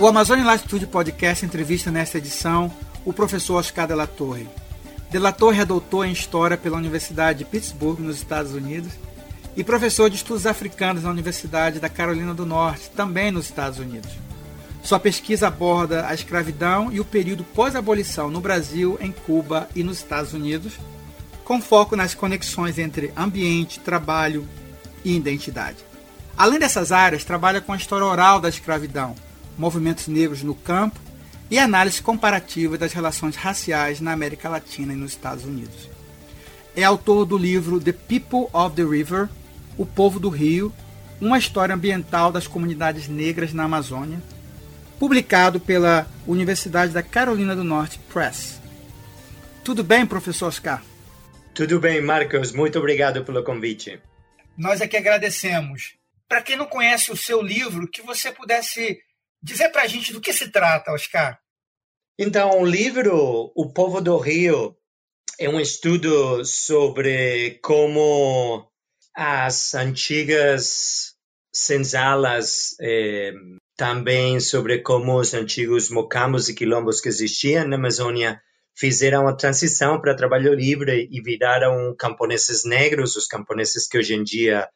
[0.00, 2.72] O Amazônia Latitude Podcast entrevista nesta edição
[3.04, 4.46] o professor Oscar de la Torre.
[5.10, 8.92] De la Torre é doutor em História pela Universidade de Pittsburgh, nos Estados Unidos,
[9.56, 14.12] e professor de Estudos Africanos na Universidade da Carolina do Norte, também nos Estados Unidos.
[14.84, 19.96] Sua pesquisa aborda a escravidão e o período pós-abolição no Brasil, em Cuba e nos
[19.96, 20.74] Estados Unidos,
[21.42, 24.46] com foco nas conexões entre ambiente, trabalho
[25.04, 25.78] e identidade.
[26.36, 29.16] Além dessas áreas, trabalha com a história oral da escravidão,
[29.58, 30.98] movimentos negros no campo
[31.50, 35.90] e análise comparativa das relações raciais na América Latina e nos Estados Unidos.
[36.76, 39.28] É autor do livro The People of the River,
[39.76, 40.72] O Povo do Rio,
[41.20, 44.22] uma história ambiental das comunidades negras na Amazônia,
[44.98, 48.60] publicado pela Universidade da Carolina do Norte Press.
[49.64, 50.82] Tudo bem, professor Oscar?
[51.54, 52.52] Tudo bem, Marcos.
[52.52, 54.00] Muito obrigado pelo convite.
[54.56, 55.94] Nós é que agradecemos.
[56.28, 59.00] Para quem não conhece o seu livro, que você pudesse
[59.42, 61.38] dizer para a gente do que se trata, Oscar.
[62.18, 64.76] Então, o livro O Povo do Rio
[65.38, 68.68] é um estudo sobre como
[69.14, 71.14] as antigas
[71.52, 73.32] senzalas, eh,
[73.76, 78.40] também sobre como os antigos mocambos e quilombos que existiam na Amazônia
[78.76, 84.22] fizeram a transição para trabalho livre e viraram camponeses negros, os camponeses que hoje em
[84.22, 84.68] dia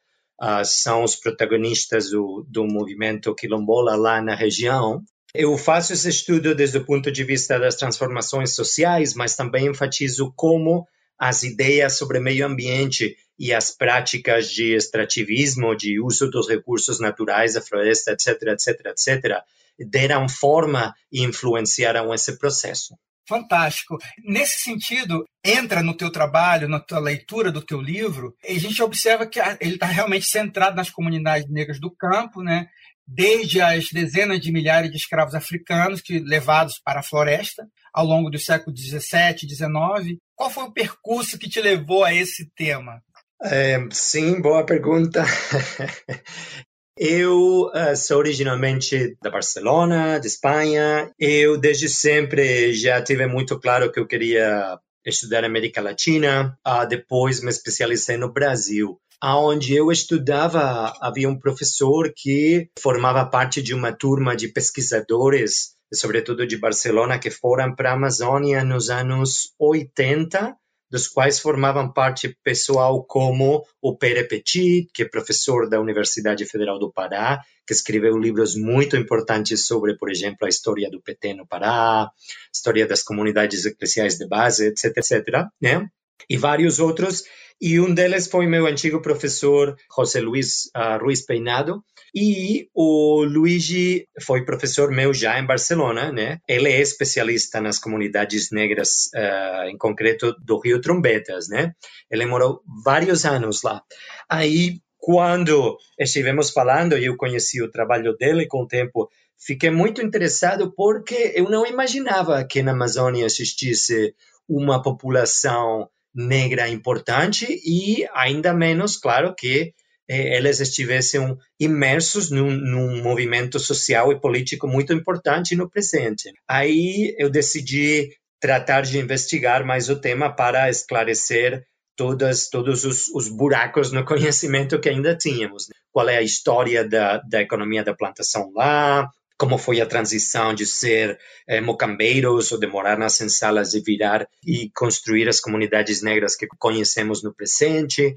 [0.42, 5.02] uh, são os protagonistas do, do movimento quilombola lá na região.
[5.32, 10.32] Eu faço esse estudo desde o ponto de vista das transformações sociais, mas também enfatizo
[10.36, 10.86] como
[11.18, 17.54] as ideias sobre meio ambiente e as práticas de extrativismo, de uso dos recursos naturais,
[17.54, 19.38] da floresta, etc., etc., etc.,
[19.78, 22.94] deram forma e influenciaram esse processo.
[23.28, 23.98] Fantástico.
[24.24, 29.26] Nesse sentido, entra no teu trabalho, na tua leitura do teu livro, a gente observa
[29.26, 32.68] que ele está realmente centrado nas comunidades negras do campo, né?
[33.06, 38.30] desde as dezenas de milhares de escravos africanos que levados para a floresta ao longo
[38.30, 40.18] do século XVII, XIX.
[40.34, 43.02] Qual foi o percurso que te levou a esse tema?
[43.42, 45.24] É, sim, boa pergunta.
[47.04, 51.10] Eu uh, sou originalmente da Barcelona, de Espanha.
[51.18, 56.56] Eu, desde sempre, já tive muito claro que eu queria estudar América Latina.
[56.64, 59.00] Uh, depois me especializei no Brasil.
[59.20, 66.46] Onde eu estudava, havia um professor que formava parte de uma turma de pesquisadores, sobretudo
[66.46, 70.56] de Barcelona, que foram para a Amazônia nos anos 80
[70.92, 76.78] dos quais formavam parte pessoal como o Pere Petit, que é professor da Universidade Federal
[76.78, 81.46] do Pará, que escreveu livros muito importantes sobre, por exemplo, a história do PT no
[81.46, 82.10] Pará,
[82.54, 85.88] história das comunidades eclesiais de base, etc, etc, né?
[86.28, 87.24] E vários outros
[87.60, 91.82] e um deles foi meu antigo professor José Luiz uh, Ruiz Peinado
[92.14, 96.38] e o Luigi foi professor meu já em Barcelona, né?
[96.46, 101.72] Ele é especialista nas comunidades negras, uh, em concreto do Rio Trombetas, né?
[102.10, 103.82] Ele morou vários anos lá.
[104.28, 110.00] Aí quando estivemos falando e eu conheci o trabalho dele com o tempo, fiquei muito
[110.00, 114.14] interessado porque eu não imaginava que na Amazônia existisse
[114.48, 119.74] uma população negra importante e ainda menos, claro, que
[120.08, 126.32] eles estivessem imersos num, num, movimento social e político muito importante no presente.
[126.48, 128.10] Aí eu decidi
[128.40, 131.64] tratar de investigar mais o tema para esclarecer
[131.96, 135.68] todas, todos os, os buracos no conhecimento que ainda tínhamos.
[135.92, 139.08] Qual é a história da, da economia da plantação lá,
[139.42, 141.18] como foi a transição de ser
[141.48, 146.46] eh, mocambeiros ou de morar nas sensalas e virar e construir as comunidades negras que
[146.58, 148.14] conhecemos no presente.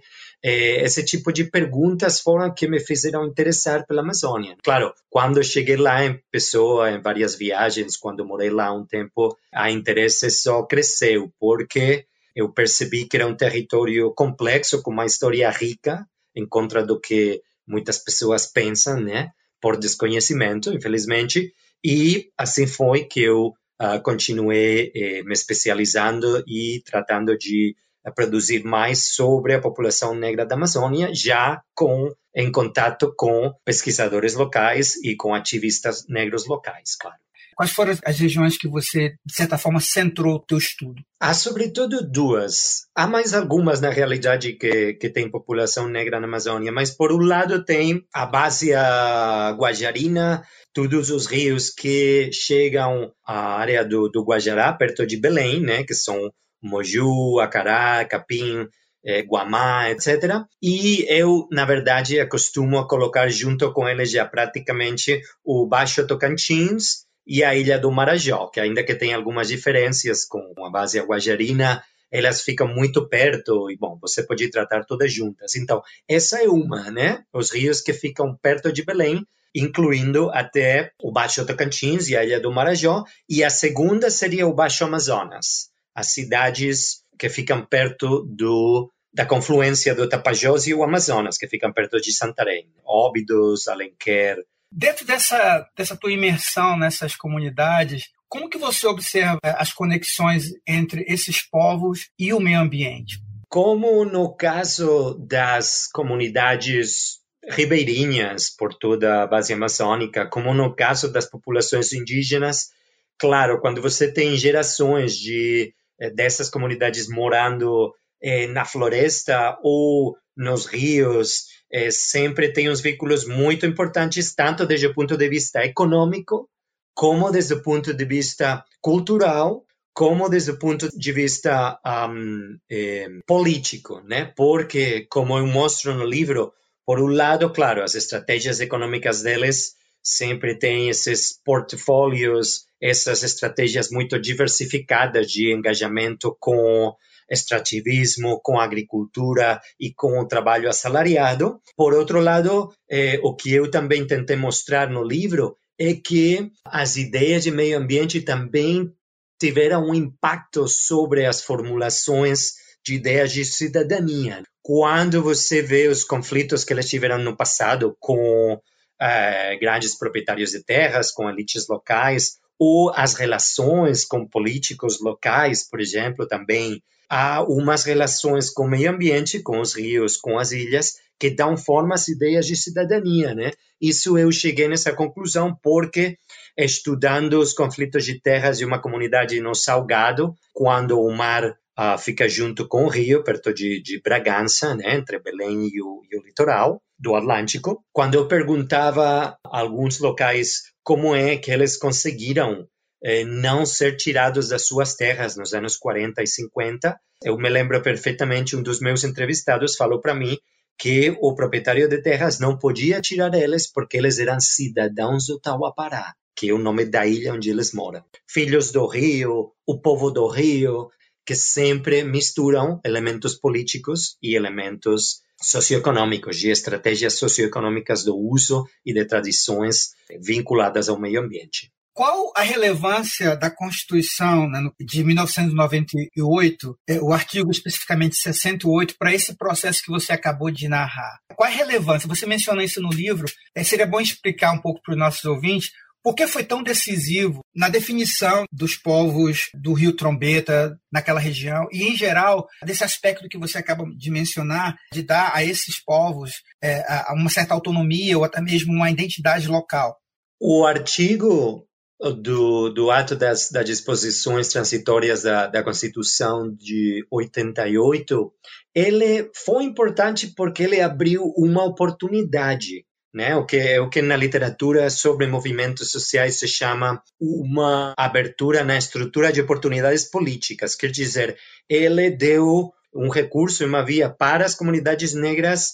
[0.48, 4.56] Eh, esse tipo de perguntas foram que me fizeram interessar pela Amazônia.
[4.64, 9.72] Claro, quando cheguei lá em pessoa, em várias viagens, quando morei lá um tempo, a
[9.72, 16.06] interesse só cresceu, porque eu percebi que era um território complexo, com uma história rica,
[16.36, 19.32] em contra do que muitas pessoas pensam, né?
[19.60, 21.52] por desconhecimento, infelizmente,
[21.84, 23.48] e assim foi que eu
[23.82, 27.76] uh, continuei eh, me especializando e tratando de
[28.12, 34.96] produzir mais sobre a população negra da Amazônia, já com em contato com pesquisadores locais
[35.04, 37.18] e com ativistas negros locais, claro.
[37.56, 41.02] Quais foram as regiões que você, de certa forma, centrou o teu estudo?
[41.18, 42.86] Há, sobretudo, duas.
[42.94, 47.26] Há mais algumas, na realidade, que, que tem população negra na Amazônia, mas, por um
[47.26, 48.72] lado, tem a base
[49.58, 50.44] Guajarina,
[50.74, 55.94] todos os rios que chegam à área do, do Guajará, perto de Belém, né, que
[55.94, 56.30] são
[56.62, 58.68] Moju, Acará, Capim,
[59.06, 60.42] é, Guamá, etc.
[60.62, 67.06] E eu, na verdade, acostumo a colocar junto com eles já praticamente o Baixo Tocantins
[67.26, 71.84] e a Ilha do Marajó, que ainda que tem algumas diferenças com a base aguajarina,
[72.12, 75.56] elas ficam muito perto e, bom, você pode tratar todas juntas.
[75.56, 77.24] Então, essa é uma, né?
[77.34, 82.40] Os rios que ficam perto de Belém, incluindo até o Baixo Tocantins e a Ilha
[82.40, 88.92] do Marajó, e a segunda seria o Baixo Amazonas, as cidades que ficam perto do
[89.14, 94.38] da confluência do Tapajós e o Amazonas, que ficam perto de Santarém, Óbidos, Alenquer.
[94.70, 101.42] Dentro dessa, dessa tua imersão nessas comunidades, como que você observa as conexões entre esses
[101.42, 103.22] povos e o meio ambiente?
[103.48, 111.26] Como no caso das comunidades ribeirinhas por toda a base amazônica, como no caso das
[111.26, 112.70] populações indígenas,
[113.18, 115.74] claro, quando você tem gerações de
[116.14, 123.66] dessas comunidades morando eh, na floresta ou nos rios, eh, sempre tem uns vínculos muito
[123.66, 126.50] importantes, tanto desde o ponto de vista econômico,
[126.94, 129.64] como desde o ponto de vista cultural,
[129.94, 134.34] como desde o ponto de vista um, eh, político, né?
[134.36, 136.54] Porque, como eu mostro no livro,
[136.86, 144.20] por um lado, claro, as estratégias econômicas deles sempre têm esses portfólios, essas estratégias muito
[144.20, 146.94] diversificadas de engajamento com
[147.28, 151.60] extrativismo, com agricultura e com o trabalho assalariado.
[151.76, 156.96] Por outro lado, eh, o que eu também tentei mostrar no livro é que as
[156.96, 158.94] ideias de meio ambiente também
[159.40, 162.54] tiveram um impacto sobre as formulações
[162.86, 164.44] de ideias de cidadania.
[164.62, 168.60] Quando você vê os conflitos que eles tiveram no passado com
[169.02, 175.80] eh, grandes proprietários de terras, com elites locais, ou as relações com políticos locais, por
[175.82, 180.96] exemplo, também há umas relações com o meio ambiente, com os rios, com as ilhas,
[181.20, 183.52] que dão forma às ideias de cidadania, né?
[183.80, 186.18] Isso eu cheguei nessa conclusão porque
[186.58, 192.28] estudando os conflitos de terras de uma comunidade no Salgado, quando o mar uh, fica
[192.28, 196.24] junto com o rio, perto de, de Bragança, né, entre Belém e o, e o
[196.24, 202.68] litoral do Atlântico, quando eu perguntava a alguns locais como é que eles conseguiram
[203.04, 206.96] eh, não ser tirados das suas terras nos anos 40 e 50.
[207.24, 210.38] Eu me lembro perfeitamente, um dos meus entrevistados falou para mim
[210.78, 216.14] que o proprietário de terras não podia tirar eles porque eles eram cidadãos do Tauapará,
[216.36, 218.04] que é o nome da ilha onde eles moram.
[218.30, 220.92] Filhos do Rio, o povo do Rio,
[221.26, 229.06] que sempre misturam elementos políticos e elementos socioeconômicos e estratégias socioeconômicas do uso e de
[229.06, 229.92] tradições
[230.22, 231.72] vinculadas ao meio ambiente.
[231.96, 239.34] Qual a relevância da Constituição né, de 1998, é, o artigo especificamente 68, para esse
[239.38, 241.20] processo que você acabou de narrar?
[241.34, 242.10] Qual a relevância?
[242.10, 243.26] Você menciona isso no livro.
[243.56, 245.72] É, seria bom explicar um pouco para os nossos ouvintes
[246.06, 251.82] por que foi tão decisivo na definição dos povos do Rio Trombeta, naquela região, e,
[251.82, 256.86] em geral, desse aspecto que você acaba de mencionar, de dar a esses povos é,
[257.10, 259.98] uma certa autonomia ou até mesmo uma identidade local?
[260.40, 261.68] O artigo
[262.22, 268.32] do, do ato das, das disposições transitórias da, da Constituição de 88,
[268.76, 273.36] ele foi importante porque ele abriu uma oportunidade, né?
[273.36, 279.32] O que o que na literatura sobre movimentos sociais se chama uma abertura na estrutura
[279.32, 281.38] de oportunidades políticas, quer dizer,
[281.70, 285.74] ele deu um recurso, uma via para as comunidades negras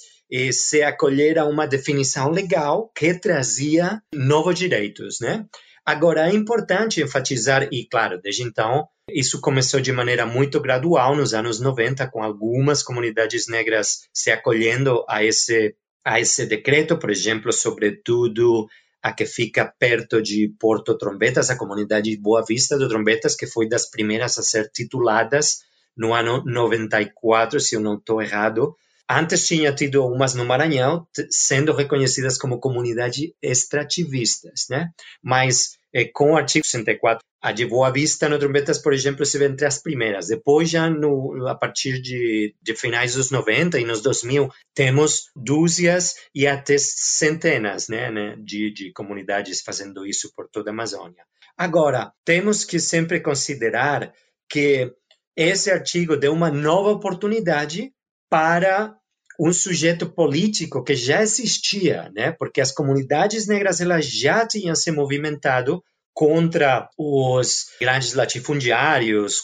[0.54, 5.46] se acolher a uma definição legal que trazia novos direitos, né?
[5.86, 11.34] Agora, é importante enfatizar, e claro, desde então, isso começou de maneira muito gradual nos
[11.34, 17.52] anos 90, com algumas comunidades negras se acolhendo a esse, a esse decreto, por exemplo,
[17.52, 18.68] sobretudo
[19.02, 23.68] a que fica perto de Porto Trombetas, a comunidade Boa Vista do Trombetas, que foi
[23.68, 25.62] das primeiras a ser tituladas
[25.98, 28.76] no ano 94, se eu não estou errado.
[29.10, 34.90] Antes tinha tido umas no Maranhão, sendo reconhecidas como comunidade extrativistas, né?
[35.22, 39.38] Mas eh, com o artigo 64, a de Boa Vista no Trombetas, por exemplo, se
[39.38, 40.28] vê entre as primeiras.
[40.28, 46.16] Depois, já no, a partir de, de finais dos 90 e nos 2000, temos dúzias
[46.36, 51.26] e até centenas né, né, de, de comunidades fazendo isso por toda a Amazônia.
[51.58, 54.14] Agora, temos que sempre considerar
[54.48, 54.94] que
[55.36, 57.92] esse artigo deu uma nova oportunidade
[58.30, 58.96] para
[59.40, 62.32] um sujeito político que já existia, né?
[62.32, 65.84] Porque as comunidades negras elas já tinham se movimentado
[66.14, 69.38] contra os grandes latifundiários,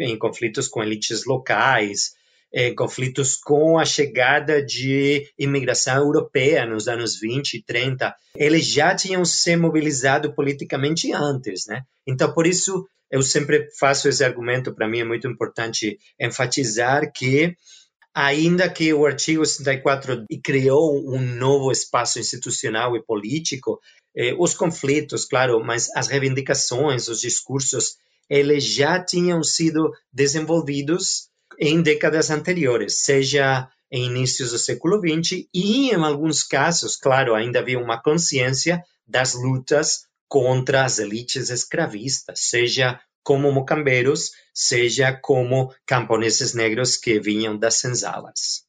[0.00, 2.12] em conflitos com elites locais,
[2.52, 8.14] eh, conflitos com a chegada de imigração europeia nos anos 20 e 30.
[8.36, 11.82] Eles já tinham se mobilizado politicamente antes, né?
[12.06, 17.56] Então, por isso, eu sempre faço esse argumento, para mim é muito importante enfatizar que
[18.14, 23.80] ainda que o artigo 64 criou um novo espaço institucional e político,
[24.16, 27.96] eh, os conflitos, claro, mas as reivindicações, os discursos,
[28.30, 31.28] eles já tinham sido desenvolvidos
[31.58, 37.58] em décadas anteriores, seja em inícios do século XX e, em alguns casos, claro, ainda
[37.58, 46.54] havia uma consciência das lutas contra as elites escravistas, seja como mocambeiros, seja como camponeses
[46.54, 48.64] negros que vinham das senzalas.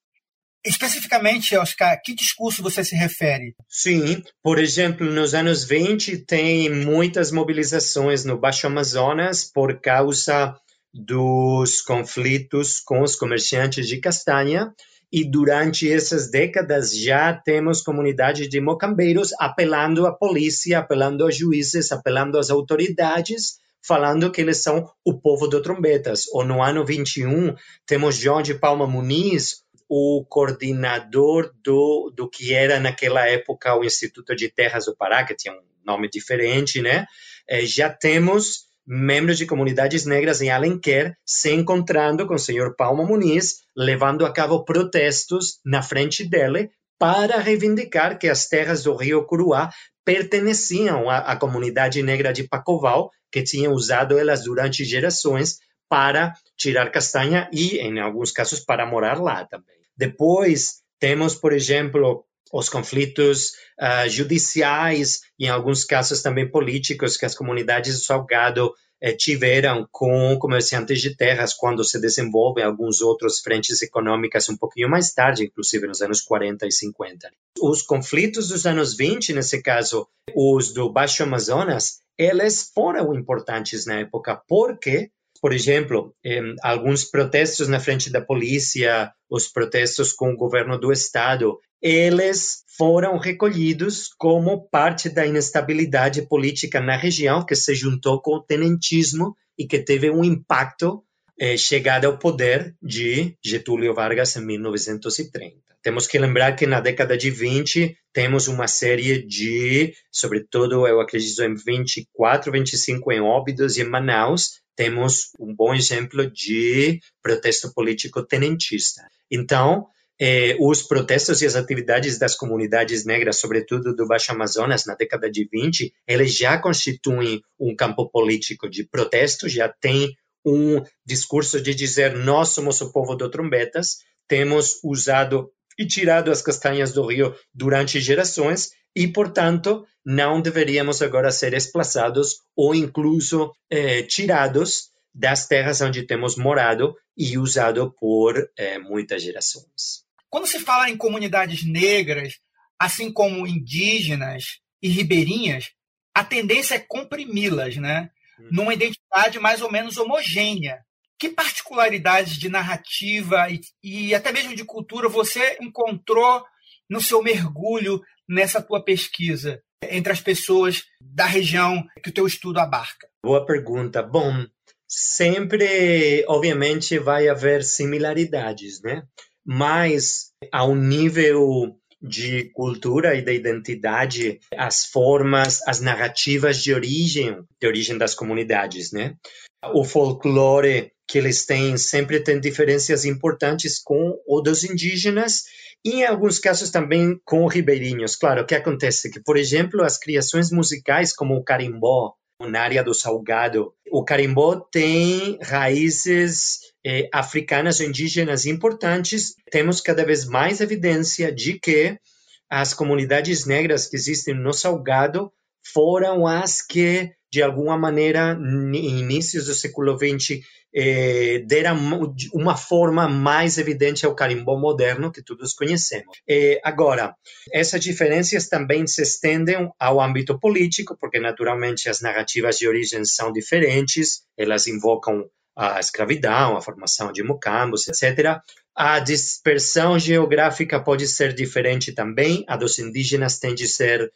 [0.66, 3.54] Especificamente, Oscar, que discurso você se refere?
[3.70, 10.60] Sim, por exemplo, nos anos 20 tem muitas mobilizações no Baixo Amazonas por causa
[10.92, 14.74] dos conflitos com os comerciantes de castanha
[15.12, 21.92] e durante essas décadas já temos comunidades de mocambeiros apelando à polícia, apelando aos juízes,
[21.92, 26.26] apelando às autoridades, falando que eles são o povo do trombetas.
[26.32, 32.80] Ou no ano 21 temos João de Palma Muniz, o coordenador do, do que era
[32.80, 37.06] naquela época o Instituto de Terras do Pará, que tinha um nome diferente, né?
[37.48, 43.04] É, já temos membros de comunidades negras em Alenquer se encontrando com o senhor Palma
[43.04, 49.26] Muniz, levando a cabo protestos na frente dele para reivindicar que as terras do Rio
[49.26, 49.70] Curuá
[50.06, 55.58] perteneciam à, à comunidade negra de Pacoval, que tinha usado elas durante gerações
[55.90, 59.76] para tirar castanha e, em alguns casos, para morar lá também.
[59.98, 67.26] Depois, temos, por exemplo, os conflitos uh, judiciais e, em alguns casos, também políticos que
[67.26, 68.74] as comunidades do Salgado
[69.18, 75.14] tiveram com comerciantes de terras quando se desenvolvem alguns outros frentes econômicas um pouquinho mais
[75.14, 77.32] tarde, inclusive nos anos 40 e 50.
[77.62, 84.00] Os conflitos dos anos 20, nesse caso, os do Baixo Amazonas, eles foram importantes na
[84.00, 85.12] época porque
[85.46, 86.12] por exemplo,
[86.64, 93.20] alguns protestos na frente da polícia, os protestos com o governo do estado, eles foram
[93.20, 99.68] recolhidos como parte da instabilidade política na região que se juntou com o tenentismo e
[99.68, 101.04] que teve um impacto
[101.40, 105.58] eh, chegada ao poder de Getúlio Vargas em 1930.
[105.84, 111.44] Temos que lembrar que na década de 20 temos uma série de, sobretudo eu acredito
[111.44, 118.24] em 24, 25 em Óbidos e em Manaus, temos um bom exemplo de protesto político
[118.24, 119.02] tenentista.
[119.32, 119.88] Então,
[120.20, 125.30] eh, os protestos e as atividades das comunidades negras, sobretudo do Baixo Amazonas, na década
[125.30, 130.16] de 20, eles já constituem um campo político de protesto, já tem
[130.46, 136.42] um discurso de dizer nós somos o povo do trombetas, temos usado e tirado as
[136.42, 144.04] castanhas do rio durante gerações e, portanto, não deveríamos agora ser desplaçados ou incluso eh,
[144.04, 150.06] tirados das terras onde temos morado e usado por eh, muitas gerações.
[150.30, 152.40] Quando se fala em comunidades negras,
[152.80, 155.72] assim como indígenas e ribeirinhas,
[156.14, 158.10] a tendência é comprimi-las, né?
[158.40, 158.50] Hum.
[158.52, 160.80] Numa identidade mais ou menos homogênea.
[161.18, 166.44] Que particularidades de narrativa e, e até mesmo de cultura você encontrou
[166.90, 172.60] no seu mergulho nessa tua pesquisa entre as pessoas da região que o teu estudo
[172.60, 173.08] abarca?
[173.24, 174.02] Boa pergunta.
[174.02, 174.46] Bom,
[174.88, 179.04] sempre, obviamente, vai haver similaridades, né?
[179.46, 187.68] Mas ao nível de cultura e de identidade, as formas, as narrativas de origem, de
[187.68, 189.16] origem das comunidades, né?
[189.74, 195.44] O folclore que eles têm sempre tem diferenças importantes com o dos indígenas
[195.84, 198.16] e em alguns casos também com ribeirinhos.
[198.16, 202.84] Claro, o que acontece que, por exemplo, as criações musicais como o carimbó, na área
[202.84, 209.36] do salgado, o carimbó tem raízes eh, africanas ou indígenas importantes.
[209.50, 211.98] Temos cada vez mais evidência de que
[212.50, 215.32] as comunidades negras que existem no salgado
[215.74, 218.38] foram as que, de alguma maneira,
[218.74, 220.42] inícios do século XX,
[220.76, 221.78] eh, deram
[222.34, 226.18] uma forma mais evidente ao carimbó moderno que todos conhecemos.
[226.28, 227.16] Eh, agora,
[227.52, 233.32] essas diferenças também se estendem ao âmbito político, porque naturalmente as narrativas de origem são
[233.32, 238.40] diferentes, elas invocam a escravidão, a formação de mocambos, etc.
[238.76, 244.12] A dispersão geográfica pode ser diferente também, a dos indígenas tende a ser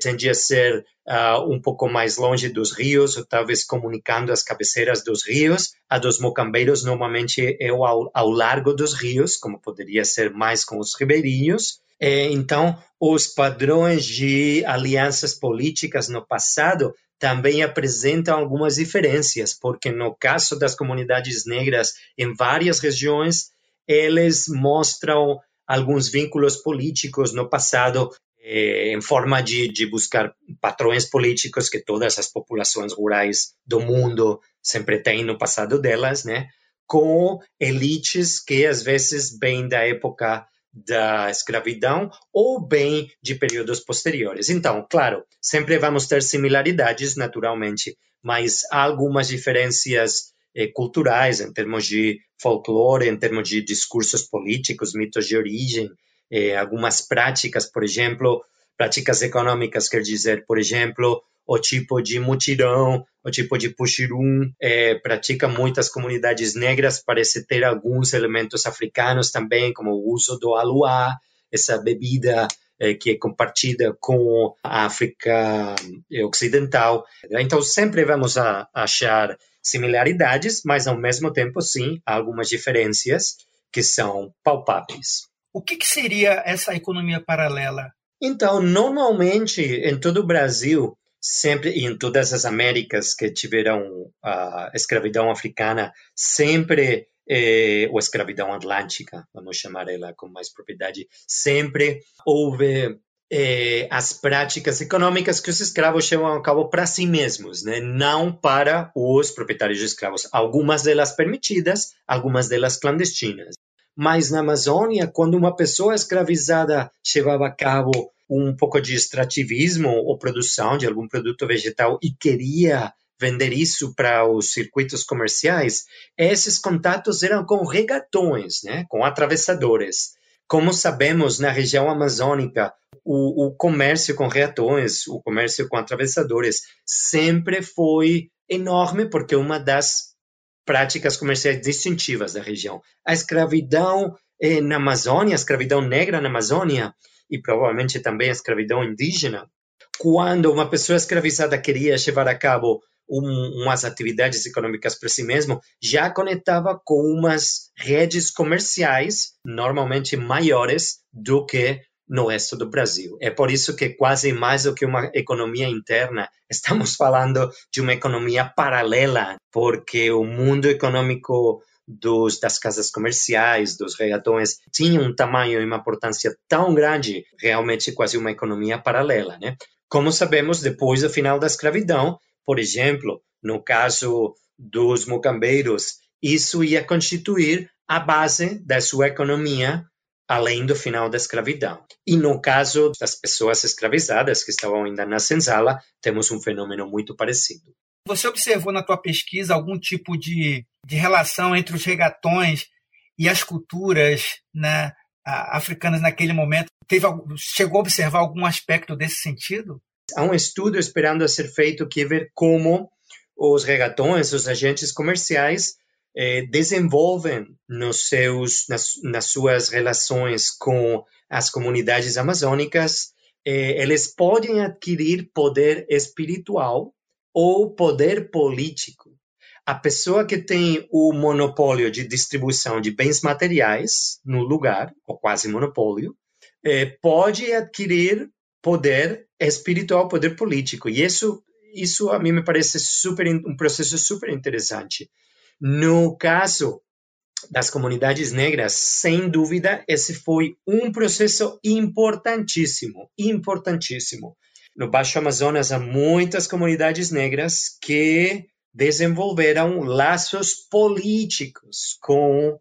[0.00, 5.04] tendia a ser uh, um pouco mais longe dos rios, ou talvez comunicando as cabeceiras
[5.04, 5.74] dos rios.
[5.88, 10.78] A dos mocambeiros normalmente é ao, ao largo dos rios, como poderia ser mais com
[10.78, 11.80] os ribeirinhos.
[12.00, 20.14] É, então, os padrões de alianças políticas no passado também apresentam algumas diferenças, porque no
[20.14, 23.50] caso das comunidades negras em várias regiões,
[23.86, 28.10] eles mostram alguns vínculos políticos no passado
[28.46, 34.38] eh, em forma de, de buscar patrões políticos que todas as populações rurais do mundo
[34.62, 36.48] sempre têm no passado delas, né?
[36.86, 44.50] Com elites que às vezes vêm da época da escravidão ou bem de períodos posteriores.
[44.50, 51.86] Então, claro, sempre vamos ter similaridades, naturalmente, mas há algumas diferenças eh, culturais em termos
[51.86, 55.88] de folclore, em termos de discursos políticos, mitos de origem,
[56.34, 58.44] eh, algumas práticas, por exemplo,
[58.76, 64.96] práticas econômicas, quer dizer, por exemplo, o tipo de mutirão, o tipo de puxirum, é,
[64.96, 71.16] pratica muitas comunidades negras, parece ter alguns elementos africanos também, como o uso do aluá,
[71.52, 72.48] essa bebida
[72.80, 75.76] é, que é compartilhada com a África
[76.28, 77.04] Ocidental.
[77.30, 83.36] Então, sempre vamos a, achar similaridades, mas ao mesmo tempo, sim, algumas diferenças
[83.70, 85.32] que são palpáveis.
[85.54, 87.92] O que, que seria essa economia paralela?
[88.20, 94.72] Então, normalmente, em todo o Brasil, sempre e em todas as Américas que tiveram a
[94.74, 102.98] escravidão africana, sempre eh, ou escravidão atlântica, vamos chamar ela com mais propriedade, sempre houve
[103.30, 107.78] eh, as práticas econômicas que os escravos levam a cabo para si mesmos, né?
[107.78, 110.28] não para os proprietários de escravos.
[110.32, 113.54] Algumas delas permitidas, algumas delas clandestinas.
[113.96, 120.18] Mas na Amazônia, quando uma pessoa escravizada levava a cabo um pouco de extrativismo ou
[120.18, 125.84] produção de algum produto vegetal e queria vender isso para os circuitos comerciais,
[126.18, 130.14] esses contatos eram com regatões, né, com atravessadores.
[130.48, 132.72] Como sabemos, na região amazônica,
[133.04, 140.13] o, o comércio com reatões, o comércio com atravessadores, sempre foi enorme, porque uma das
[140.64, 142.80] práticas comerciais distintivas da região.
[143.06, 146.94] A escravidão eh, na Amazônia, a escravidão negra na Amazônia,
[147.30, 149.48] e provavelmente também a escravidão indígena,
[149.98, 155.60] quando uma pessoa escravizada queria levar a cabo um, umas atividades econômicas para si mesmo,
[155.82, 163.16] já conectava com umas redes comerciais, normalmente maiores do que no resto do Brasil.
[163.20, 167.92] É por isso que quase mais do que uma economia interna, estamos falando de uma
[167.92, 175.60] economia paralela, porque o mundo econômico dos, das casas comerciais, dos regatões, tinha um tamanho
[175.60, 179.38] e uma importância tão grande, realmente quase uma economia paralela.
[179.38, 179.56] Né?
[179.88, 186.82] Como sabemos, depois do final da escravidão, por exemplo, no caso dos mocambeiros, isso ia
[186.82, 189.84] constituir a base da sua economia
[190.28, 191.84] além do final da escravidão.
[192.06, 197.14] E no caso das pessoas escravizadas que estavam ainda na senzala, temos um fenômeno muito
[197.14, 197.74] parecido.
[198.06, 202.66] Você observou na tua pesquisa algum tipo de, de relação entre os regatões
[203.18, 204.92] e as culturas né,
[205.24, 206.68] africanas naquele momento?
[206.86, 207.06] Teve,
[207.36, 209.80] chegou a observar algum aspecto desse sentido?
[210.14, 212.90] Há um estudo esperando a ser feito que ver como
[213.36, 215.76] os regatões, os agentes comerciais,
[216.16, 223.12] eh, desenvolvem nos seus, nas, nas, suas relações com as comunidades amazônicas,
[223.44, 226.94] eh, eles podem adquirir poder espiritual
[227.32, 229.10] ou poder político.
[229.66, 235.48] A pessoa que tem o monopólio de distribuição de bens materiais no lugar, ou quase
[235.48, 236.14] monopólio,
[236.62, 238.28] é, pode adquirir
[238.62, 240.88] poder espiritual, poder político.
[240.88, 241.42] E isso,
[241.74, 245.10] isso a mim me parece super, um processo super interessante.
[245.60, 246.80] No caso
[247.50, 254.36] das comunidades negras, sem dúvida, esse foi um processo importantíssimo, importantíssimo.
[254.76, 262.58] No Baixo Amazonas há muitas comunidades negras que desenvolveram laços políticos com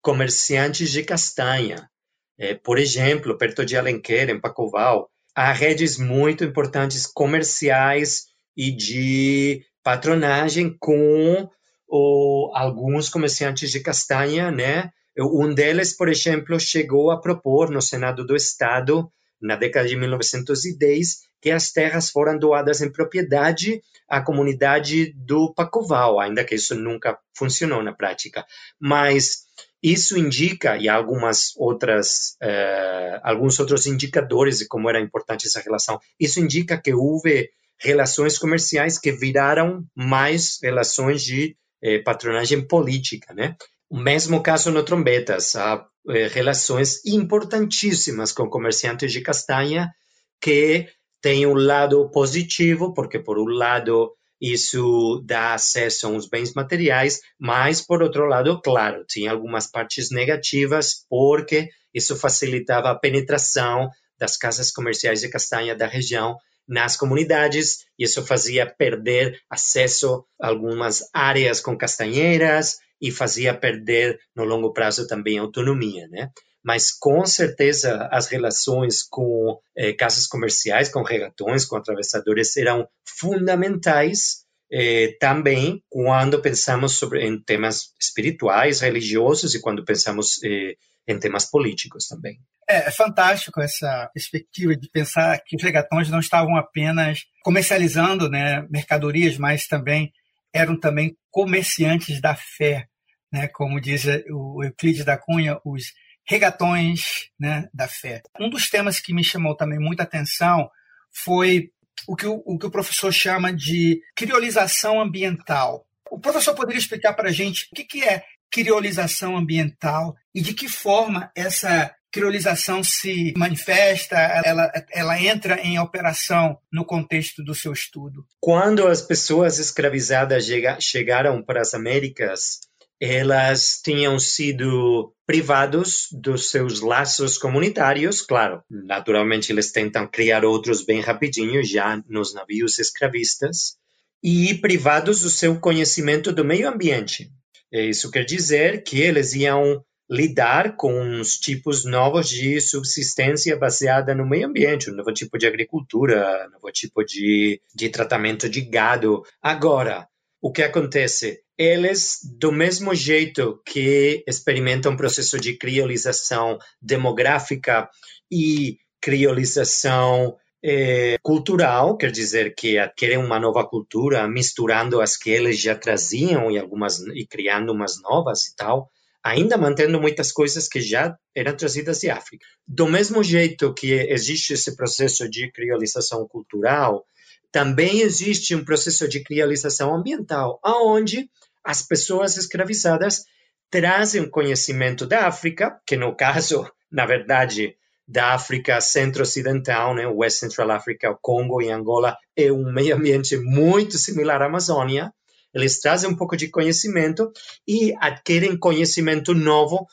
[0.00, 1.90] comerciantes de castanha.
[2.38, 9.64] É, por exemplo, perto de Alenquer, em Pacoval, há redes muito importantes comerciais e de
[9.82, 11.48] patronagem com
[11.88, 14.90] o, alguns comerciantes de castanha, né?
[15.18, 21.20] Um deles, por exemplo, chegou a propor no Senado do Estado, na década de 1910,
[21.40, 27.18] que as terras foram doadas em propriedade à comunidade do Pacoval, ainda que isso nunca
[27.34, 28.44] funcionou na prática.
[28.78, 29.46] Mas
[29.82, 36.00] Isso indica, e algumas outras, uh, alguns outros indicadores de como era importante essa relação,
[36.18, 43.56] isso indica que houve relações comerciais que viraram mais relações de eh, patronagem política, né?
[43.88, 49.92] O mesmo caso no Trombetas, há eh, relações importantíssimas com comerciantes de castanha
[50.40, 50.88] que
[51.20, 57.20] têm um lado positivo, porque por um lado isso dá acesso a uns bens materiais,
[57.38, 64.36] mas por outro lado, claro, tinha algumas partes negativas, porque isso facilitava a penetração das
[64.36, 66.36] casas comerciais de castanha da região
[66.68, 74.18] nas comunidades, e isso fazia perder acesso a algumas áreas com castanheiras e fazia perder
[74.34, 76.30] no longo prazo também autonomia, né?
[76.64, 84.44] Mas com certeza as relações com eh, casas comerciais, com regatões, com atravessadores eram fundamentais
[84.72, 90.74] eh, também quando pensamos sobre em temas espirituais, religiosos e quando pensamos eh,
[91.06, 92.38] em temas políticos também.
[92.68, 98.66] É, é, fantástico essa perspectiva de pensar que os regatões não estavam apenas comercializando né,
[98.68, 100.12] mercadorias, mas também
[100.52, 102.88] eram também comerciantes da fé,
[103.32, 105.92] né, como diz o Euclides da Cunha, os
[106.26, 108.22] regatões né, da fé.
[108.40, 110.68] Um dos temas que me chamou também muita atenção
[111.12, 111.70] foi
[112.06, 115.86] o que o, o, que o professor chama de criolização ambiental.
[116.10, 118.24] O professor poderia explicar para a gente o que, que é
[118.56, 126.56] criolização ambiental e de que forma essa criolização se manifesta, ela, ela entra em operação
[126.72, 128.24] no contexto do seu estudo?
[128.40, 130.46] Quando as pessoas escravizadas
[130.80, 132.60] chegaram para as Américas,
[132.98, 138.62] elas tinham sido privados dos seus laços comunitários, claro.
[138.70, 143.76] Naturalmente, eles tentam criar outros bem rapidinho, já nos navios escravistas,
[144.22, 147.30] e privados do seu conhecimento do meio ambiente.
[147.84, 154.26] Isso quer dizer que eles iam lidar com uns tipos novos de subsistência baseada no
[154.26, 159.24] meio ambiente, um novo tipo de agricultura, um novo tipo de, de tratamento de gado.
[159.42, 160.06] Agora,
[160.40, 161.40] o que acontece?
[161.58, 167.88] Eles, do mesmo jeito que experimentam um processo de criolização demográfica
[168.30, 170.36] e criolização
[170.68, 176.50] é, cultural, quer dizer que adquirem uma nova cultura, misturando as que eles já traziam
[176.50, 178.90] e algumas e criando umas novas e tal,
[179.22, 182.44] ainda mantendo muitas coisas que já eram trazidas de África.
[182.66, 187.06] Do mesmo jeito que existe esse processo de criolização cultural,
[187.52, 191.30] também existe um processo de criolização ambiental, aonde
[191.62, 193.24] as pessoas escravizadas
[193.70, 200.70] trazem conhecimento da África, que no caso, na verdade, da África centro-ocidental, né, West Central
[200.70, 205.12] Africa, o Congo e Angola, é um meio ambiente muito similar à Amazônia.
[205.52, 207.32] Eles trazem um pouco de conhecimento
[207.66, 209.86] e adquirem conhecimento novo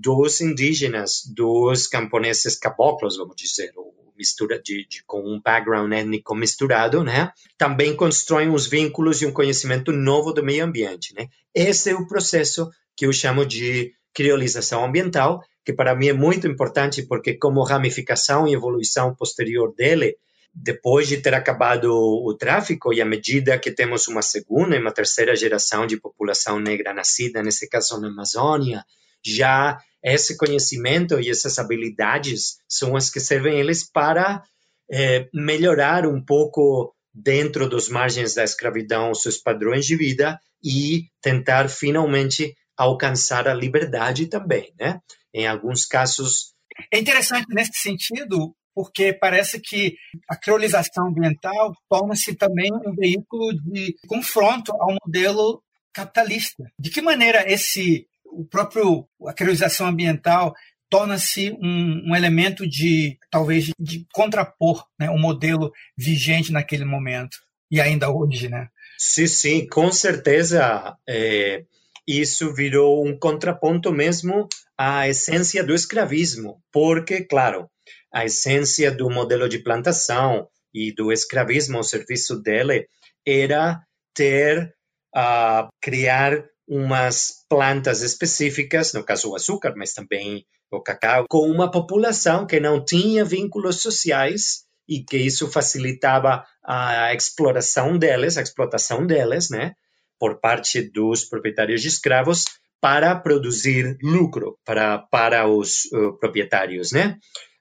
[0.00, 3.72] dos indígenas, dos camponeses caboclos, vamos dizer,
[4.16, 7.32] mistura de, de, com um background étnico misturado, né?
[7.58, 11.28] Também constroem os vínculos e um conhecimento novo do meio ambiente, né?
[11.54, 16.46] Esse é o processo que eu chamo de criolização ambiental, que para mim é muito
[16.46, 20.16] importante porque como ramificação e evolução posterior dele,
[20.54, 24.92] depois de ter acabado o tráfico e à medida que temos uma segunda e uma
[24.92, 28.84] terceira geração de população negra nascida, nesse caso na Amazônia,
[29.24, 34.42] já esse conhecimento e essas habilidades são as que servem eles para
[34.90, 41.68] é, melhorar um pouco dentro dos margens da escravidão seus padrões de vida e tentar
[41.68, 45.00] finalmente alcançar a liberdade também, né?
[45.34, 46.54] Em alguns casos.
[46.92, 49.96] É interessante nesse sentido, porque parece que
[50.28, 56.64] a criolização ambiental torna-se também um veículo de confronto ao modelo capitalista.
[56.78, 60.54] De que maneira esse o próprio a criolização ambiental
[60.88, 67.38] torna-se um, um, elemento de talvez de contrapor né, o modelo vigente naquele momento
[67.70, 68.68] e ainda hoje, né?
[68.98, 70.94] Sim, sim, com certeza.
[71.08, 71.64] É,
[72.06, 77.70] isso virou um contraponto mesmo à essência do escravismo, porque, claro,
[78.12, 82.86] a essência do modelo de plantação e do escravismo, o serviço dele,
[83.26, 83.80] era
[84.14, 84.74] ter,
[85.14, 91.70] uh, criar umas plantas específicas, no caso o açúcar, mas também o cacau, com uma
[91.70, 99.06] população que não tinha vínculos sociais e que isso facilitava a exploração deles, a explotação
[99.06, 99.74] deles, né?
[100.22, 102.44] Por parte dos proprietários de escravos
[102.80, 107.18] para produzir lucro para, para os uh, proprietários, né?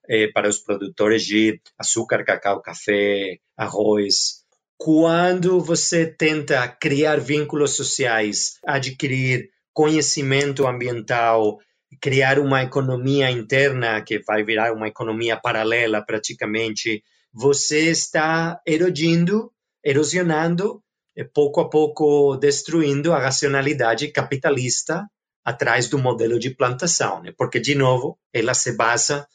[0.07, 4.45] Eh, para os produtores de açúcar, cacau, café, arroz.
[4.77, 11.57] Quando você tenta criar vínculos sociais, adquirir conhecimento ambiental,
[11.99, 19.51] criar uma economia interna que vai virar uma economia paralela praticamente, você está erodindo,
[19.83, 20.83] erosionando,
[21.33, 25.05] pouco a pouco destruindo a racionalidade capitalista
[25.43, 27.33] atrás do modelo de plantação, né?
[27.37, 29.27] porque de novo ela se basa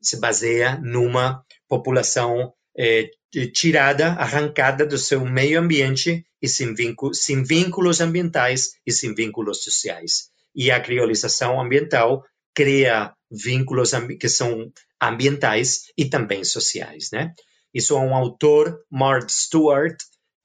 [0.00, 3.10] se baseia numa população eh,
[3.52, 9.64] tirada, arrancada do seu meio ambiente e sem, vínculos, sem vínculos ambientais e sem vínculos
[9.64, 10.30] sociais.
[10.54, 14.70] E a criolização ambiental cria vínculos que são
[15.02, 17.34] ambientais e também sociais, né?
[17.74, 19.96] Isso é um autor, Mark Stewart,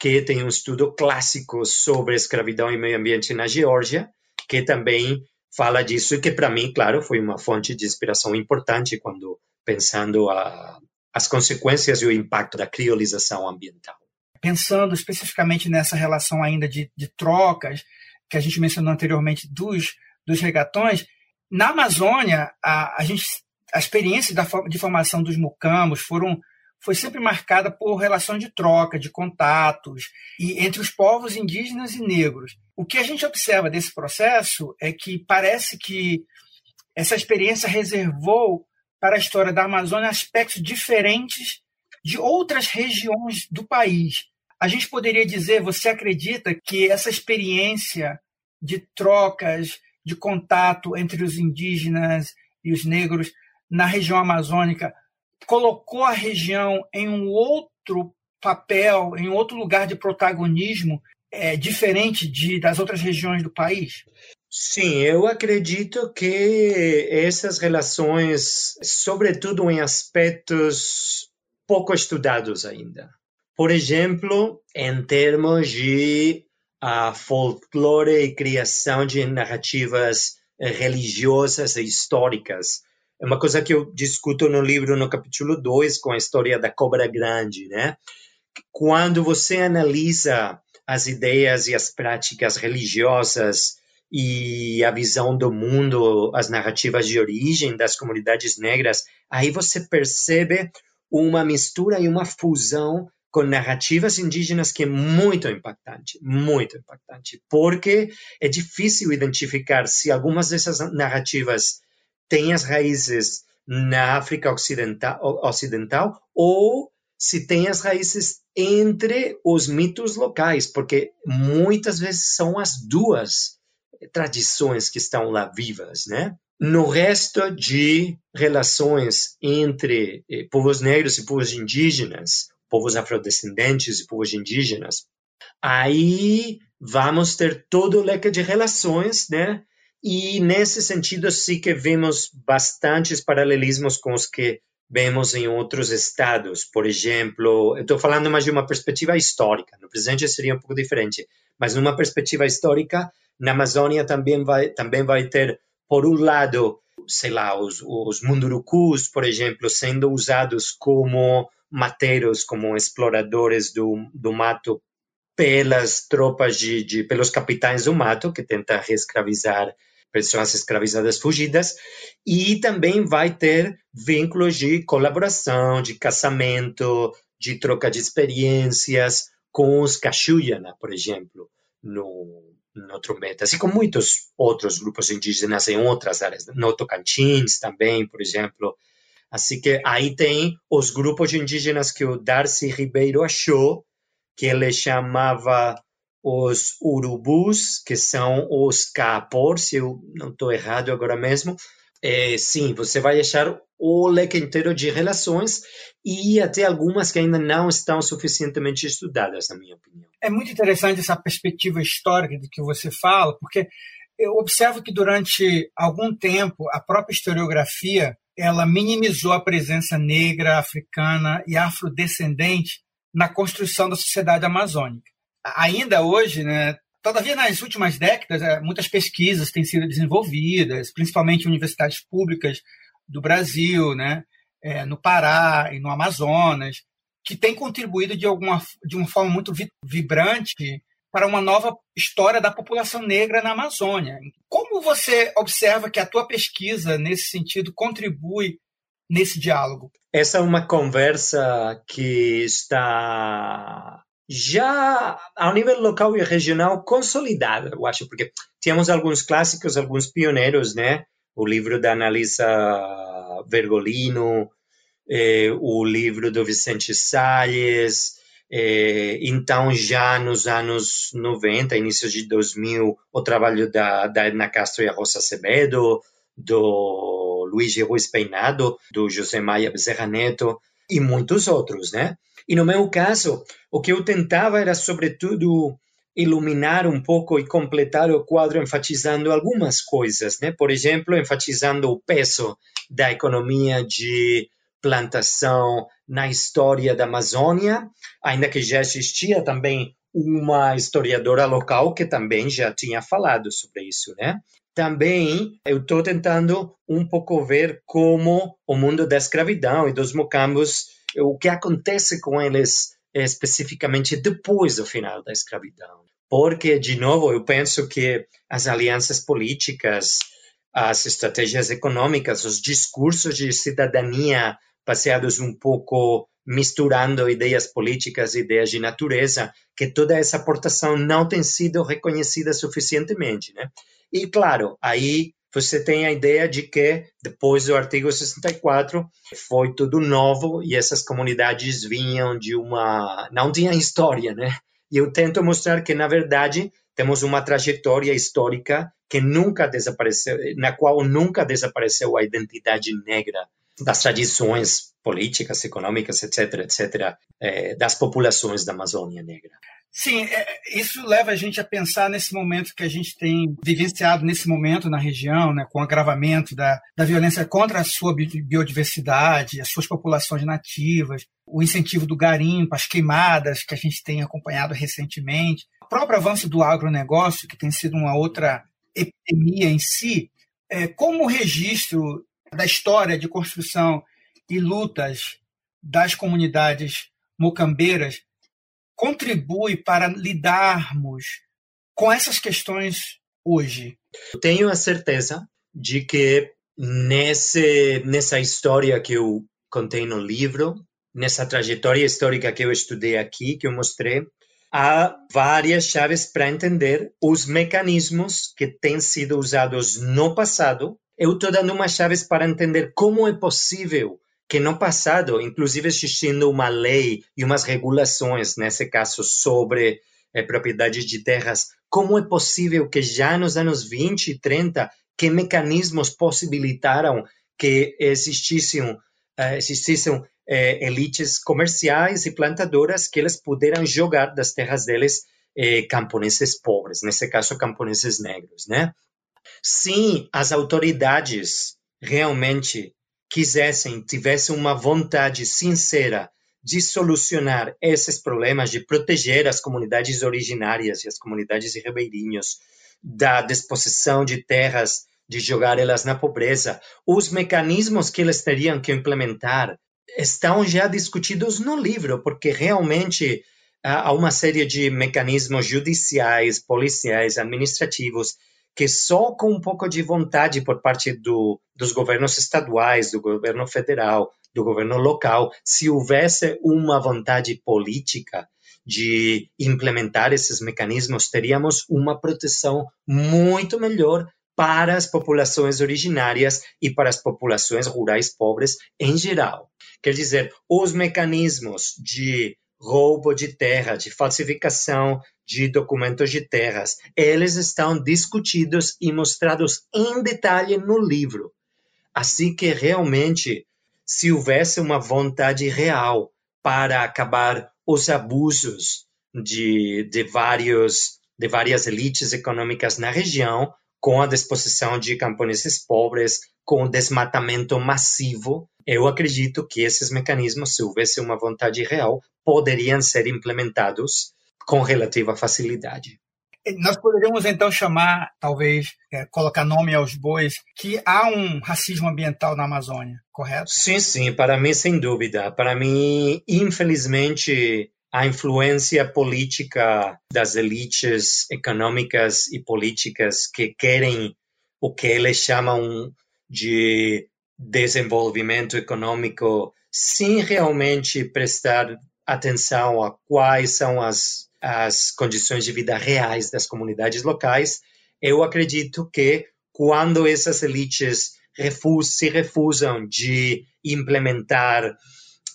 [0.02, 4.10] que tem um estudo clássico sobre escravidão e meio ambiente na Geórgia,
[4.50, 5.24] que também
[5.56, 10.28] fala disso e que para mim, claro, foi uma fonte de inspiração importante quando pensando
[10.32, 10.80] a,
[11.14, 13.96] as consequências e o impacto da criolização ambiental.
[14.42, 17.84] Pensando especificamente nessa relação ainda de, de trocas
[18.28, 19.94] que a gente mencionou anteriormente dos,
[20.26, 21.06] dos regatões,
[21.50, 23.24] na Amazônia a, a gente
[23.72, 26.42] a experiência da, de formação dos mucamos foram
[26.84, 30.06] foi sempre marcada por relações de troca, de contatos,
[30.40, 32.58] e entre os povos indígenas e negros.
[32.76, 36.24] O que a gente observa desse processo é que parece que
[36.96, 38.66] essa experiência reservou
[39.00, 41.62] para a história da Amazônia aspectos diferentes
[42.04, 44.26] de outras regiões do país.
[44.60, 48.20] A gente poderia dizer, você acredita que essa experiência
[48.62, 53.32] de trocas, de contato entre os indígenas e os negros
[53.70, 54.94] na região amazônica
[55.46, 61.02] colocou a região em um outro papel, em outro lugar de protagonismo
[61.32, 64.04] é, diferente de, das outras regiões do país?
[64.50, 71.30] Sim, eu acredito que essas relações, sobretudo em aspectos
[71.66, 73.10] pouco estudados ainda.
[73.56, 76.46] Por exemplo, em termos de
[76.84, 82.82] uh, folclore e criação de narrativas religiosas e históricas.
[83.22, 86.72] É uma coisa que eu discuto no livro, no capítulo 2, com a história da
[86.72, 87.96] Cobra Grande, né?
[88.72, 93.76] Quando você analisa as ideias e as práticas religiosas
[94.12, 100.72] e a visão do mundo, as narrativas de origem das comunidades negras, aí você percebe
[101.12, 108.10] uma mistura e uma fusão com narrativas indígenas que é muito impactante, muito impactante, porque
[108.42, 111.82] é difícil identificar se algumas dessas narrativas
[112.32, 116.90] têm as raízes na África Ocidental, ocidental ou
[117.20, 123.58] se tem as raízes entre os mitos locais, porque muitas vezes são as duas
[124.14, 126.34] tradições que estão lá vivas, né?
[126.58, 134.34] No resto de relações entre eh, povos negros e povos indígenas, povos afrodescendentes e povos
[134.34, 135.06] indígenas,
[135.62, 139.64] aí vamos ter todo o leque de relações, né?
[140.04, 144.60] E nesse sentido, sim que vemos bastantes paralelismos com os que
[144.90, 146.66] vemos em outros estados.
[146.66, 149.78] Por exemplo, estou falando mais de uma perspectiva histórica.
[149.80, 155.04] No presente seria um pouco diferente, mas numa perspectiva histórica, na Amazônia também vai, também
[155.04, 161.48] vai ter, por um lado, sei lá, os, os mundurucus, por exemplo, sendo usados como
[161.70, 164.82] mateiros, como exploradores do, do mato
[165.36, 169.74] pelas tropas de, de pelos capitães do mato que tenta reescravizar
[170.12, 171.76] pessoas escravizadas fugidas
[172.26, 179.98] e também vai ter vínculos de colaboração, de casamento, de troca de experiências com os
[179.98, 181.50] Caxuyana, por exemplo,
[181.84, 182.44] no,
[182.76, 188.22] no Trombeta, assim como muitos outros grupos indígenas em outras áreas, no Tocantins também, por
[188.22, 188.78] exemplo.
[189.30, 193.86] Assim que aí tem os grupos indígenas que o Darcy Ribeiro achou,
[194.36, 195.76] que ele chamava
[196.24, 201.56] os urubus, que são os capor, se eu não estou errado agora mesmo.
[202.04, 205.62] É, sim, você vai achar o leque inteiro de relações
[206.06, 210.10] e até algumas que ainda não estão suficientemente estudadas, na minha opinião.
[210.22, 213.68] É muito interessante essa perspectiva histórica de que você fala, porque
[214.18, 221.44] eu observo que durante algum tempo a própria historiografia ela minimizou a presença negra, africana
[221.48, 222.82] e afrodescendente
[223.14, 225.12] na construção da sociedade amazônica.
[225.44, 232.06] Ainda hoje, né, Todavia, nas últimas décadas, é, muitas pesquisas têm sido desenvolvidas, principalmente universidades
[232.06, 232.62] públicas
[233.08, 234.24] do Brasil, né,
[234.64, 236.84] é, no Pará e no Amazonas,
[237.26, 239.52] que têm contribuído de, alguma, de uma forma muito
[239.84, 244.18] vibrante para uma nova história da população negra na Amazônia.
[244.48, 248.60] Como você observa que a tua pesquisa, nesse sentido, contribui
[249.10, 249.92] nesse diálogo?
[250.14, 258.08] Essa é uma conversa que está já ao nível local e regional consolidada, eu acho,
[258.08, 261.04] porque tínhamos alguns clássicos, alguns pioneiros, né?
[261.36, 262.48] O livro da Analisa
[263.50, 264.50] Vergolino,
[265.10, 268.14] eh, o livro do Vicente Salles,
[268.50, 274.86] eh, então já nos anos 90, início de 2000, o trabalho da, da Edna Castro
[274.86, 276.02] e a Rosa Acevedo,
[276.38, 280.58] do Luiz Ruiz Peinado, do José Maia Bezerra Neto
[280.92, 282.16] e muitos outros, né?
[282.48, 285.78] E no meu caso, o que eu tentava era, sobretudo,
[286.16, 290.52] iluminar um pouco e completar o quadro enfatizando algumas coisas, né?
[290.52, 292.58] Por exemplo, enfatizando o peso
[292.90, 294.50] da economia de
[294.82, 297.88] plantação na história da Amazônia,
[298.24, 304.14] ainda que já existia também uma historiadora local que também já tinha falado sobre isso,
[304.18, 304.40] né?
[304.74, 310.86] Também eu estou tentando um pouco ver como o mundo da escravidão e dos mocambos,
[311.18, 316.06] o que acontece com eles especificamente depois do final da escravidão.
[316.30, 320.20] Porque, de novo, eu penso que as alianças políticas,
[320.74, 324.58] as estratégias econômicas, os discursos de cidadania
[324.88, 331.44] baseados um pouco misturando ideias políticas ideias de natureza, que toda essa aportação não tem
[331.44, 333.70] sido reconhecida suficientemente, né?
[334.12, 340.00] E claro, aí você tem a ideia de que depois do artigo 64 foi tudo
[340.00, 344.58] novo e essas comunidades vinham de uma não tinha história, né?
[344.92, 350.72] E eu tento mostrar que na verdade temos uma trajetória histórica que nunca desapareceu, na
[350.72, 353.48] qual nunca desapareceu a identidade negra
[353.80, 359.52] das tradições políticas, econômicas, etc., etc., é, das populações da Amazônia Negra.
[359.94, 364.26] Sim, é, isso leva a gente a pensar nesse momento que a gente tem vivenciado
[364.26, 369.60] nesse momento na região, né, com o agravamento da, da violência contra a sua biodiversidade,
[369.60, 374.74] as suas populações nativas, o incentivo do garimpo, as queimadas que a gente tem acompanhado
[374.74, 378.64] recentemente, o próprio avanço do agronegócio, que tem sido uma outra
[378.96, 380.32] epidemia em si,
[380.70, 382.26] é, como registro
[382.56, 384.02] da história de construção
[384.50, 385.38] e lutas
[385.84, 388.22] das comunidades mocambeiras
[389.02, 391.26] contribui para lidarmos
[391.96, 393.98] com essas questões hoje?
[394.40, 400.76] Tenho a certeza de que nesse, nessa história que eu contei no livro,
[401.16, 404.22] nessa trajetória histórica que eu estudei aqui, que eu mostrei,
[404.72, 411.52] há várias chaves para entender os mecanismos que têm sido usados no passado eu estou
[411.52, 414.20] dando umas chaves para entender como é possível
[414.52, 420.02] que no passado, inclusive existindo uma lei e umas regulações, nesse caso, sobre
[420.34, 425.30] eh, propriedades de terras, como é possível que já nos anos 20 e 30, que
[425.30, 427.24] mecanismos possibilitaram
[427.58, 428.98] que existissem,
[429.38, 435.22] eh, existissem eh, elites comerciais e plantadoras que eles puderam jogar das terras deles
[435.56, 438.94] eh, camponeses pobres, nesse caso camponeses negros, né?
[439.64, 442.94] Se as autoridades realmente
[443.32, 446.30] quisessem, tivessem uma vontade sincera
[446.62, 452.58] de solucionar esses problemas, de proteger as comunidades originárias e as comunidades de ribeirinhos
[453.02, 458.92] da disposição de terras, de jogar elas na pobreza, os mecanismos que eles teriam que
[458.92, 459.80] implementar
[460.18, 463.42] estão já discutidos no livro, porque realmente
[463.82, 468.36] há uma série de mecanismos judiciais, policiais, administrativos
[468.76, 473.68] que só com um pouco de vontade por parte do, dos governos estaduais, do governo
[473.68, 478.48] federal, do governo local, se houvesse uma vontade política
[478.86, 487.10] de implementar esses mecanismos, teríamos uma proteção muito melhor para as populações originárias e para
[487.10, 489.70] as populações rurais pobres em geral.
[490.04, 496.98] Quer dizer, os mecanismos de roubo de terra, de falsificação de documentos de terras.
[497.16, 501.54] Eles estão discutidos e mostrados em detalhe no livro.
[502.14, 503.66] Assim que realmente,
[504.06, 506.32] se houvesse uma vontade real
[506.64, 514.28] para acabar os abusos de, de, vários, de várias elites econômicas na região, com a
[514.28, 521.20] disposição de camponeses pobres, com o desmatamento massivo, eu acredito que esses mecanismos, se houvesse
[521.20, 524.34] uma vontade real, poderiam ser implementados
[524.66, 526.20] com relativa facilidade.
[526.78, 532.56] Nós poderíamos então chamar, talvez, é, colocar nome aos bois, que há um racismo ambiental
[532.56, 533.72] na Amazônia, correto?
[533.72, 535.52] Sim, sim, para mim, sem dúvida.
[535.52, 544.36] Para mim, infelizmente, a influência política das elites econômicas e políticas que querem
[544.80, 546.12] o que eles chamam
[546.48, 547.28] de
[547.62, 556.50] desenvolvimento econômico sem realmente prestar atenção a quais são as, as condições de vida reais
[556.50, 557.82] das comunidades locais,
[558.22, 564.96] eu acredito que quando essas elites refus, se refusam de implementar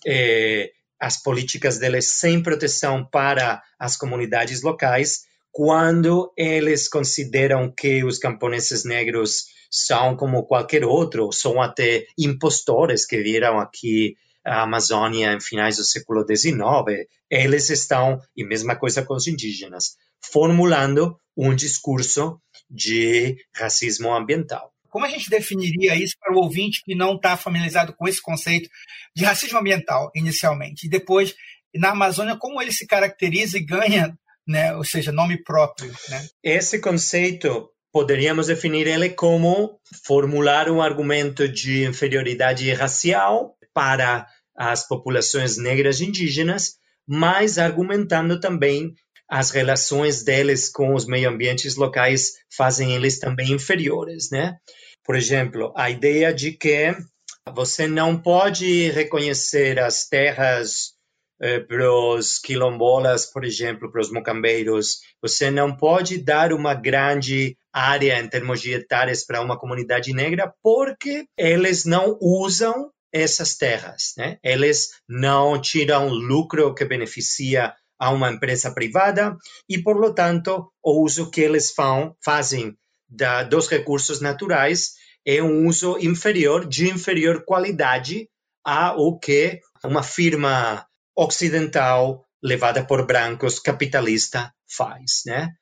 [0.07, 8.19] eh, as políticas deles sem proteção para as comunidades locais, quando eles consideram que os
[8.19, 15.41] camponeses negros são como qualquer outro, são até impostores que viram aqui a Amazônia em
[15.41, 22.41] finais do século XIX, eles estão, e mesma coisa com os indígenas, formulando um discurso
[22.71, 24.73] de racismo ambiental.
[24.89, 28.71] Como a gente definiria isso para o ouvinte que não está familiarizado com esse conceito
[29.15, 30.87] de racismo ambiental, inicialmente?
[30.87, 31.35] E depois,
[31.75, 35.93] na Amazônia, como ele se caracteriza e ganha, né, ou seja, nome próprio?
[36.09, 36.27] Né?
[36.43, 45.57] Esse conceito, poderíamos definir ele como formular um argumento de inferioridade racial para as populações
[45.57, 46.75] negras e indígenas,
[47.09, 48.95] mas argumentando também
[49.27, 54.59] as relações deles com os meio ambientes locais fazem eles também inferiores, né?
[55.03, 56.95] Por exemplo, a ideia de que
[57.55, 60.93] você não pode reconhecer as terras
[61.41, 67.57] eh, para os quilombolas, por exemplo, para os mocambeiros, você não pode dar uma grande
[67.73, 74.15] área em termos de hectares para uma comunidade negra porque eles não usam essas terras,
[74.17, 74.39] né?
[74.43, 79.37] Eles não tiram lucro que beneficia a uma empresa privada
[79.69, 81.73] e, por lo tanto, o uso que eles
[82.25, 82.77] fazem
[83.09, 88.29] da, dos recursos naturais é um uso inferior, de inferior qualidade
[88.65, 90.87] ao que uma firma
[91.17, 95.55] ocidental levada por brancos capitalista faz, né?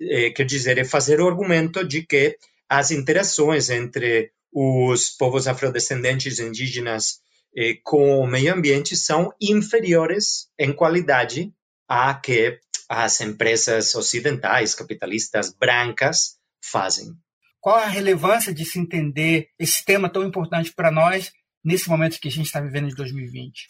[0.00, 2.36] É, quer dizer, é fazer o argumento de que
[2.68, 7.20] as interações entre os povos afrodescendentes indígenas
[7.56, 11.52] eh, com o meio ambiente são inferiores em qualidade
[11.88, 12.58] a que
[12.88, 17.12] as empresas ocidentais, capitalistas, brancas fazem.
[17.60, 21.32] Qual a relevância de se entender esse tema tão importante para nós
[21.64, 23.66] nesse momento que a gente está vivendo de 2020?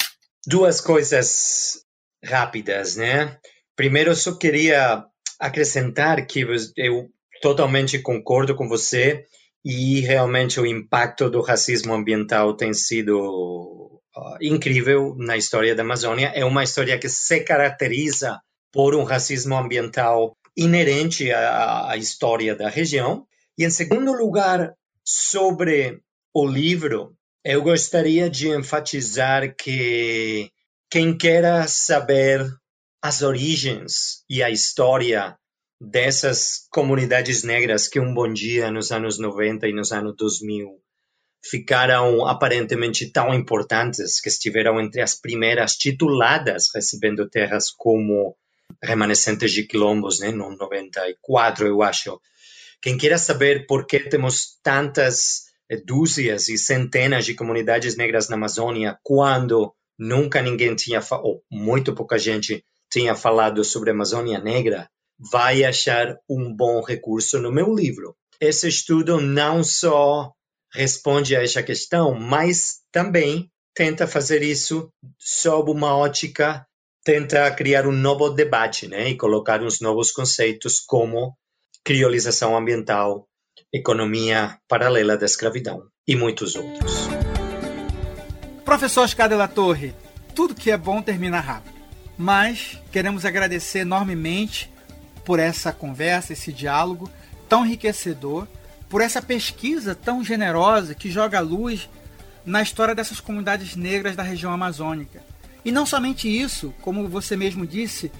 [0.48, 1.84] Duas coisas
[2.24, 3.36] rápidas, né?
[3.76, 5.04] Primeiro, eu só queria
[5.38, 6.40] acrescentar que
[6.74, 7.10] eu
[7.42, 9.26] totalmente concordo com você
[9.62, 16.32] e realmente o impacto do racismo ambiental tem sido uh, incrível na história da Amazônia.
[16.34, 18.40] É uma história que se caracteriza
[18.72, 23.26] por um racismo ambiental inerente à, à história da região.
[23.58, 24.72] E, em segundo lugar,
[25.04, 26.00] sobre
[26.32, 27.17] o livro,
[27.48, 30.50] eu gostaria de enfatizar que
[30.90, 32.46] quem queira saber
[33.00, 35.34] as origens e a história
[35.80, 40.78] dessas comunidades negras que um bom dia nos anos 90 e nos anos 2000
[41.42, 48.36] ficaram aparentemente tão importantes que estiveram entre as primeiras tituladas recebendo terras como
[48.82, 52.20] remanescentes de quilombos, né, no 94, eu acho.
[52.82, 58.98] Quem queira saber por que temos tantas dúzias e centenas de comunidades negras na Amazônia
[59.02, 64.88] quando nunca ninguém tinha, ou muito pouca gente tinha falado sobre a Amazônia Negra,
[65.18, 68.16] vai achar um bom recurso no meu livro.
[68.40, 70.32] Esse estudo não só
[70.72, 76.66] responde a essa questão, mas também tenta fazer isso sob uma ótica,
[77.04, 81.36] tenta criar um novo debate né, e colocar uns novos conceitos como
[81.84, 83.26] criolização ambiental,
[83.72, 87.08] economia paralela da escravidão e muitos outros.
[88.64, 89.94] Professor Oscar de la Torre,
[90.34, 91.74] tudo que é bom termina rápido,
[92.16, 94.70] mas queremos agradecer enormemente
[95.24, 97.10] por essa conversa, esse diálogo
[97.48, 98.46] tão enriquecedor,
[98.88, 101.88] por essa pesquisa tão generosa que joga luz
[102.44, 105.22] na história dessas comunidades negras da região amazônica.
[105.64, 108.10] E não somente isso, como você mesmo disse,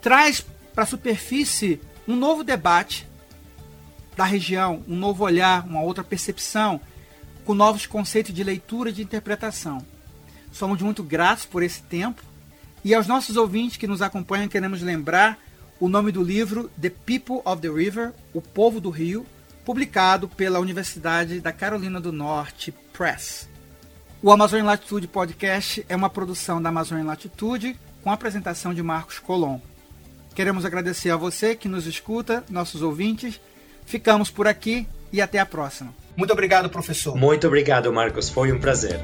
[0.00, 0.44] traz
[0.74, 3.06] para a superfície um novo debate
[4.20, 6.78] da região, um novo olhar, uma outra percepção,
[7.42, 9.82] com novos conceitos de leitura e de interpretação.
[10.52, 12.22] Somos muito gratos por esse tempo
[12.84, 15.38] e aos nossos ouvintes que nos acompanham queremos lembrar
[15.80, 19.24] o nome do livro The People of the River, O Povo do Rio,
[19.64, 23.48] publicado pela Universidade da Carolina do Norte Press.
[24.22, 29.18] O Amazônia Latitude Podcast é uma produção da Amazônia Latitude com a apresentação de Marcos
[29.18, 29.58] Colom.
[30.34, 33.40] Queremos agradecer a você que nos escuta, nossos ouvintes.
[33.90, 35.92] Ficamos por aqui e até a próxima.
[36.16, 37.16] Muito obrigado, professor.
[37.16, 38.28] Muito obrigado, Marcos.
[38.30, 39.00] Foi um prazer.